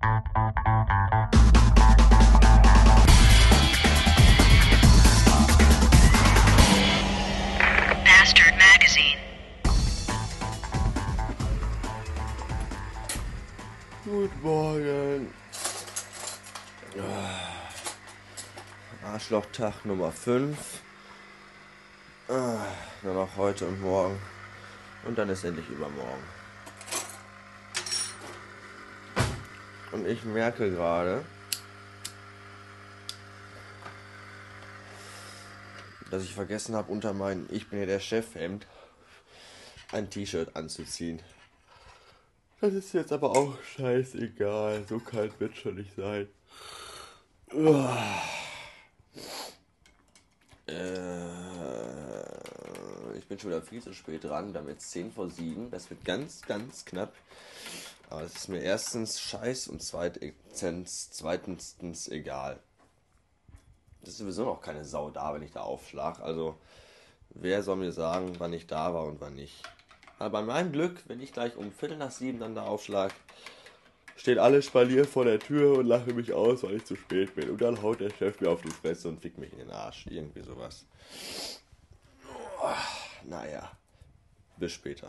[0.00, 0.24] Bastard
[8.56, 9.18] Magazine.
[14.04, 15.34] Guten Morgen.
[19.04, 20.56] Arschlochtag Nummer 5.
[22.28, 22.64] Ah,
[23.02, 24.18] nur noch heute und morgen.
[25.04, 26.39] Und dann ist endlich übermorgen.
[29.92, 31.24] Und ich merke gerade,
[36.10, 38.66] dass ich vergessen habe, unter mein Ich bin ja der Chefhemd
[39.92, 41.20] ein T-Shirt anzuziehen.
[42.60, 44.84] Das ist jetzt aber auch scheißegal.
[44.88, 46.28] So kalt wird schon nicht sein.
[47.52, 48.22] Uah.
[50.66, 51.49] Äh,
[53.30, 54.52] bin schon wieder viel zu spät dran.
[54.52, 55.70] Wir haben jetzt 10 vor 7.
[55.70, 57.14] Das wird ganz, ganz knapp.
[58.10, 62.58] Aber es ist mir erstens scheiß und zweitens, zweitens egal.
[64.00, 66.18] Das ist sowieso noch keine Sau da, wenn ich da aufschlag.
[66.20, 66.56] Also,
[67.30, 69.62] wer soll mir sagen, wann ich da war und wann nicht?
[70.18, 73.14] Aber bei meinem Glück, wenn ich gleich um Viertel nach sieben dann da aufschlag,
[74.16, 77.48] stehen alle Spalier vor der Tür und lachen mich aus, weil ich zu spät bin.
[77.48, 80.08] Und dann haut der Chef mir auf die Fresse und fickt mich in den Arsch.
[80.08, 80.84] Irgendwie sowas.
[83.40, 83.70] Naja,
[84.58, 85.08] bis später.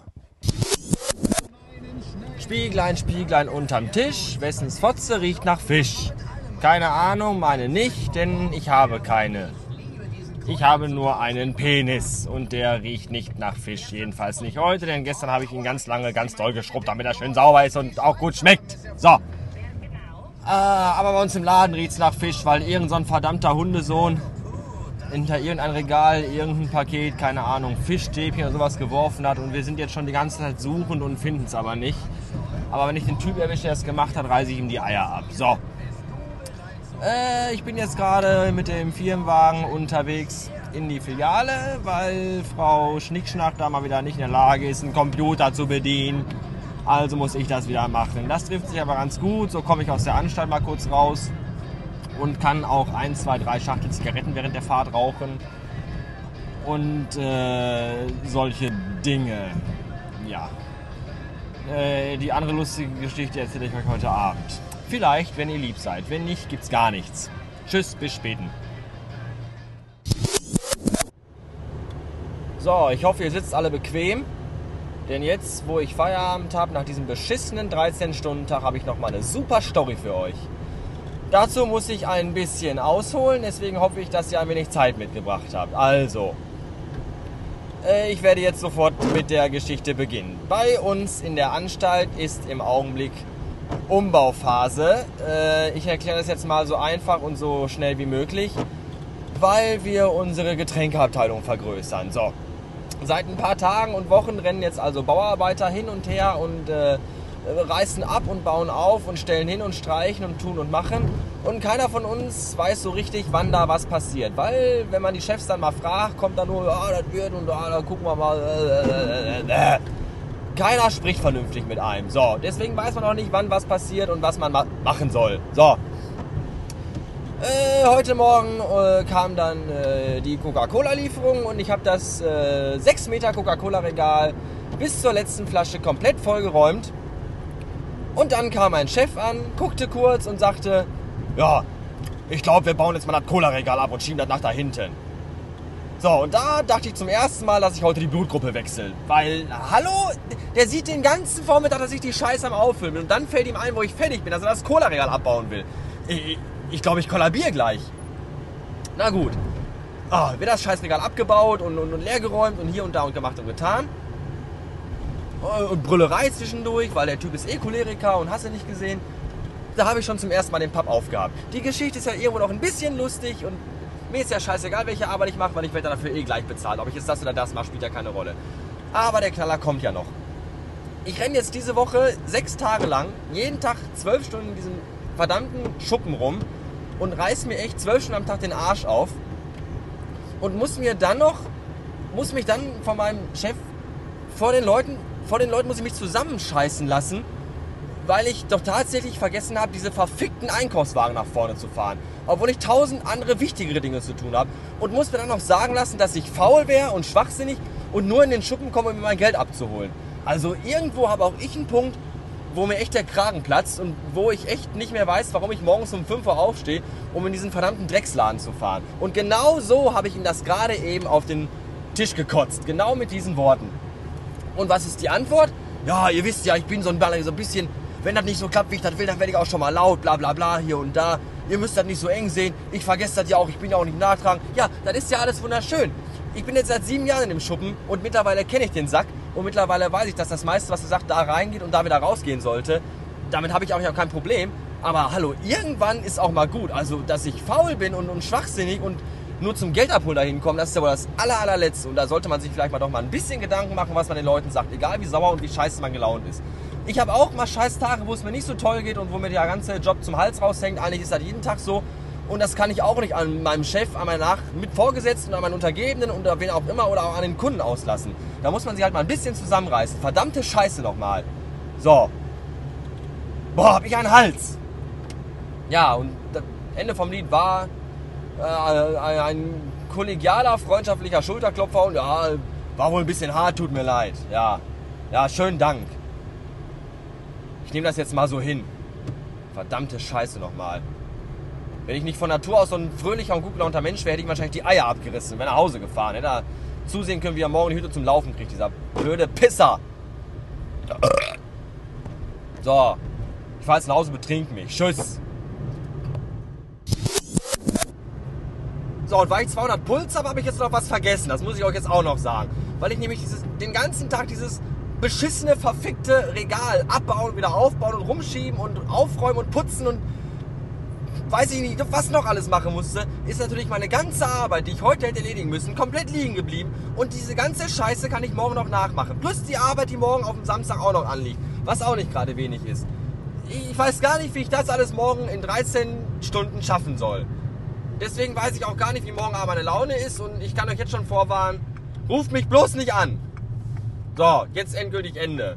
[2.40, 6.12] Spieglein, Spieglein unterm Tisch, wessens Fotze riecht nach Fisch.
[6.62, 9.50] Keine Ahnung, meine nicht, denn ich habe keine.
[10.48, 13.92] Ich habe nur einen Penis und der riecht nicht nach Fisch.
[13.92, 17.14] Jedenfalls nicht heute, denn gestern habe ich ihn ganz lange ganz doll geschrubbt, damit er
[17.14, 18.78] schön sauber ist und auch gut schmeckt.
[18.96, 19.10] So.
[19.10, 19.20] Äh,
[20.46, 24.22] aber bei uns im Laden riecht es nach Fisch, weil irgend so ein verdammter Hundesohn
[25.12, 29.78] hinter irgendein Regal irgendein Paket, keine Ahnung, Fischstäbchen oder sowas geworfen hat und wir sind
[29.78, 31.98] jetzt schon die ganze Zeit suchend und finden es aber nicht.
[32.72, 35.06] Aber wenn ich den Typ erwische, der es gemacht hat, reiße ich ihm die Eier
[35.06, 35.26] ab.
[35.32, 35.58] So.
[37.04, 43.58] Äh, ich bin jetzt gerade mit dem Firmenwagen unterwegs in die Filiale, weil Frau Schnickschnack
[43.58, 46.26] da mal wieder nicht in der Lage ist, einen Computer zu bedienen.
[46.86, 48.28] Also muss ich das wieder machen.
[48.30, 49.52] Das trifft sich aber ganz gut.
[49.52, 51.30] So komme ich aus der Anstalt mal kurz raus
[52.22, 55.40] und kann auch ein, zwei, drei Schachtel Zigaretten während der Fahrt rauchen.
[56.66, 58.72] Und äh, solche
[59.04, 59.50] Dinge.
[60.28, 60.50] Ja.
[61.74, 64.62] Äh, die andere lustige Geschichte erzähle ich euch heute Abend.
[64.88, 66.10] Vielleicht, wenn ihr lieb seid.
[66.10, 67.32] Wenn nicht, gibt's gar nichts.
[67.68, 68.50] Tschüss, bis späten.
[72.60, 74.24] So, ich hoffe, ihr sitzt alle bequem.
[75.10, 79.24] Denn jetzt, wo ich Feierabend habe, nach diesem beschissenen 13-Stunden-Tag, habe ich noch mal eine
[79.24, 80.36] super Story für euch.
[81.32, 85.46] Dazu muss ich ein bisschen ausholen, deswegen hoffe ich, dass ihr ein wenig Zeit mitgebracht
[85.54, 85.74] habt.
[85.74, 86.36] Also,
[87.88, 90.38] äh, ich werde jetzt sofort mit der Geschichte beginnen.
[90.50, 93.14] Bei uns in der Anstalt ist im Augenblick
[93.88, 95.06] Umbauphase.
[95.26, 98.52] Äh, ich erkläre das jetzt mal so einfach und so schnell wie möglich,
[99.40, 102.12] weil wir unsere Getränkeabteilung vergrößern.
[102.12, 102.34] So,
[103.06, 106.98] seit ein paar Tagen und Wochen rennen jetzt also Bauarbeiter hin und her und äh,
[107.46, 111.10] reißen ab und bauen auf und stellen hin und streichen und tun und machen.
[111.44, 114.34] Und keiner von uns weiß so richtig, wann da was passiert.
[114.36, 117.50] Weil, wenn man die Chefs dann mal fragt, kommt da nur, ja, das wird und
[117.50, 118.38] ah, da gucken wir mal.
[118.38, 119.80] Äh, äh, äh.
[120.56, 122.10] Keiner spricht vernünftig mit einem.
[122.10, 125.40] So, deswegen weiß man auch nicht, wann was passiert und was man ma machen soll.
[125.54, 125.78] So.
[127.42, 133.34] Äh, heute Morgen äh, kam dann äh, die Coca-Cola-Lieferung und ich habe das 6 Meter
[133.34, 134.36] Coca-Cola-Regal
[134.78, 136.92] bis zur letzten Flasche komplett vollgeräumt.
[138.16, 140.86] Und dann kam ein Chef an, guckte kurz und sagte,
[141.38, 141.64] ja,
[142.30, 144.92] ich glaube, wir bauen jetzt mal das Cola-Regal ab und schieben das nach da hinten.
[146.00, 148.92] So, und da dachte ich zum ersten Mal, dass ich heute die Blutgruppe wechsle.
[149.08, 150.12] Weil, hallo,
[150.56, 153.04] der sieht den ganzen Vormittag, dass ich die Scheiße am Auffüllen bin.
[153.04, 155.64] Und dann fällt ihm ein, wo ich fertig bin, dass er das Cola-Regal abbauen will.
[156.08, 156.40] Ich,
[156.72, 157.82] ich glaube, ich kollabiere gleich.
[158.98, 159.32] Na gut.
[160.10, 163.38] Ah, wird das Scheißregal abgebaut und, und, und leergeräumt und hier und da und gemacht
[163.40, 163.88] und getan.
[165.42, 169.02] Und Brüllerei zwischendurch, weil der Typ ist eh Choleriker und hast du nicht gesehen.
[169.76, 171.34] Da habe ich schon zum ersten Mal den Papp aufgehabt.
[171.54, 173.54] Die Geschichte ist ja irgendwo noch ein bisschen lustig und
[174.12, 176.80] mir ist ja scheißegal, welche Arbeit ich mache, weil ich werde dafür eh gleich bezahlt.
[176.80, 178.36] Ob ich jetzt das oder das mache, spielt ja keine Rolle.
[178.94, 180.06] Aber der Knaller kommt ja noch.
[181.06, 184.74] Ich renne jetzt diese Woche sechs Tage lang, jeden Tag zwölf Stunden in diesem
[185.16, 186.40] verdammten Schuppen rum
[187.00, 189.10] und reiß mir echt zwölf Stunden am Tag den Arsch auf
[190.42, 191.40] und muss mir dann noch,
[192.16, 193.56] muss mich dann von meinem Chef
[194.36, 197.24] vor den Leuten, vor den Leuten muss ich mich zusammenscheißen lassen,
[198.08, 201.98] weil ich doch tatsächlich vergessen habe, diese verfickten Einkaufswagen nach vorne zu fahren.
[202.28, 204.50] Obwohl ich tausend andere wichtigere Dinge zu tun habe.
[204.80, 207.58] Und muss mir dann noch sagen lassen, dass ich faul wäre und schwachsinnig
[207.94, 209.92] und nur in den Schuppen komme, um mir mein Geld abzuholen.
[210.26, 211.98] Also irgendwo habe auch ich einen Punkt,
[212.54, 215.62] wo mir echt der Kragen platzt und wo ich echt nicht mehr weiß, warum ich
[215.62, 216.82] morgens um 5 Uhr aufstehe,
[217.14, 218.84] um in diesen verdammten Drecksladen zu fahren.
[219.00, 221.48] Und genau so habe ich ihm das gerade eben auf den
[221.96, 222.66] Tisch gekotzt.
[222.66, 223.70] Genau mit diesen Worten.
[224.62, 225.52] Und was ist die Antwort?
[225.88, 227.68] Ja, ihr wisst ja, ich bin so ein, Baller, so ein bisschen,
[228.04, 229.70] wenn das nicht so klappt, wie ich das will, dann werde ich auch schon mal
[229.70, 231.18] laut, bla bla bla, hier und da.
[231.50, 232.54] Ihr müsst das nicht so eng sehen.
[232.72, 234.44] Ich vergesse das ja auch, ich bin ja auch nicht nachtragend.
[234.56, 235.90] Ja, das ist ja alles wunderschön.
[236.36, 239.08] Ich bin jetzt seit sieben Jahren in dem Schuppen und mittlerweile kenne ich den Sack
[239.34, 241.98] und mittlerweile weiß ich, dass das meiste, was er sagt, da reingeht und da wieder
[241.98, 242.82] rausgehen sollte.
[243.32, 244.52] Damit habe ich auch kein Problem.
[244.84, 246.70] Aber hallo, irgendwann ist auch mal gut.
[246.70, 249.00] Also, dass ich faul bin und, und schwachsinnig und
[249.42, 251.90] nur zum Geld abholen dahin kommen, das ist ja wohl das aller, allerletzte.
[251.90, 254.16] Und da sollte man sich vielleicht mal doch mal ein bisschen Gedanken machen, was man
[254.16, 254.72] den Leuten sagt.
[254.72, 256.42] Egal wie sauer und wie scheiße man gelaunt ist.
[256.86, 259.18] Ich habe auch mal scheiß Tage, wo es mir nicht so toll geht und wo
[259.18, 260.80] mir der ganze Job zum Hals raushängt.
[260.80, 261.84] Eigentlich ist das jeden Tag so.
[262.30, 265.42] Und das kann ich auch nicht an meinem Chef, an meinen Nach mit Vorgesetzten, an
[265.42, 268.16] meinen Untergebenen und wen auch immer oder auch an den Kunden auslassen.
[268.42, 270.00] Da muss man sich halt mal ein bisschen zusammenreißen.
[270.00, 271.24] Verdammte Scheiße nochmal.
[271.80, 272.10] So.
[273.56, 274.58] Boah, hab ich einen Hals.
[275.70, 276.44] Ja, und das
[276.76, 277.68] Ende vom Lied war
[278.40, 282.30] ein kollegialer, freundschaftlicher Schulterklopfer und ja,
[282.78, 284.14] war wohl ein bisschen hart, tut mir leid.
[284.32, 284.60] Ja,
[285.12, 285.86] ja, schönen Dank.
[287.66, 288.64] Ich nehme das jetzt mal so hin.
[289.54, 290.82] Verdammte Scheiße nochmal.
[291.86, 294.22] Wenn ich nicht von Natur aus so ein fröhlicher und gut gelaunter Mensch wäre, hätte
[294.22, 296.16] ich wahrscheinlich die Eier abgerissen, wäre nach Hause gefahren.
[296.16, 296.44] Hätte
[296.88, 299.80] zusehen können, wie er morgen die Hütte zum Laufen kriegt, dieser blöde Pisser.
[302.62, 302.98] So,
[303.60, 304.76] ich fahre jetzt nach Hause, betrink mich.
[304.76, 305.20] Tschüss.
[309.12, 311.28] So, und weil ich 200 Puls habe, habe ich jetzt noch was vergessen.
[311.28, 312.50] Das muss ich euch jetzt auch noch sagen.
[312.80, 314.62] Weil ich nämlich dieses, den ganzen Tag dieses
[315.02, 320.00] beschissene, verfickte Regal abbauen, wieder aufbauen und rumschieben und aufräumen und putzen und
[321.30, 324.82] weiß ich nicht, was noch alles machen musste, ist natürlich meine ganze Arbeit, die ich
[324.82, 326.74] heute hätte erledigen müssen, komplett liegen geblieben.
[326.96, 329.20] Und diese ganze Scheiße kann ich morgen noch nachmachen.
[329.20, 331.38] Plus die Arbeit, die morgen auf dem Samstag auch noch anliegt.
[331.66, 332.88] Was auch nicht gerade wenig ist.
[333.50, 337.26] Ich weiß gar nicht, wie ich das alles morgen in 13 Stunden schaffen soll.
[338.02, 340.20] Deswegen weiß ich auch gar nicht, wie morgen Abend meine Laune ist.
[340.20, 341.62] Und ich kann euch jetzt schon vorwarnen,
[342.10, 343.20] ruft mich bloß nicht an.
[344.18, 345.56] So, jetzt endgültig Ende.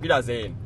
[0.00, 0.56] Wiedersehen.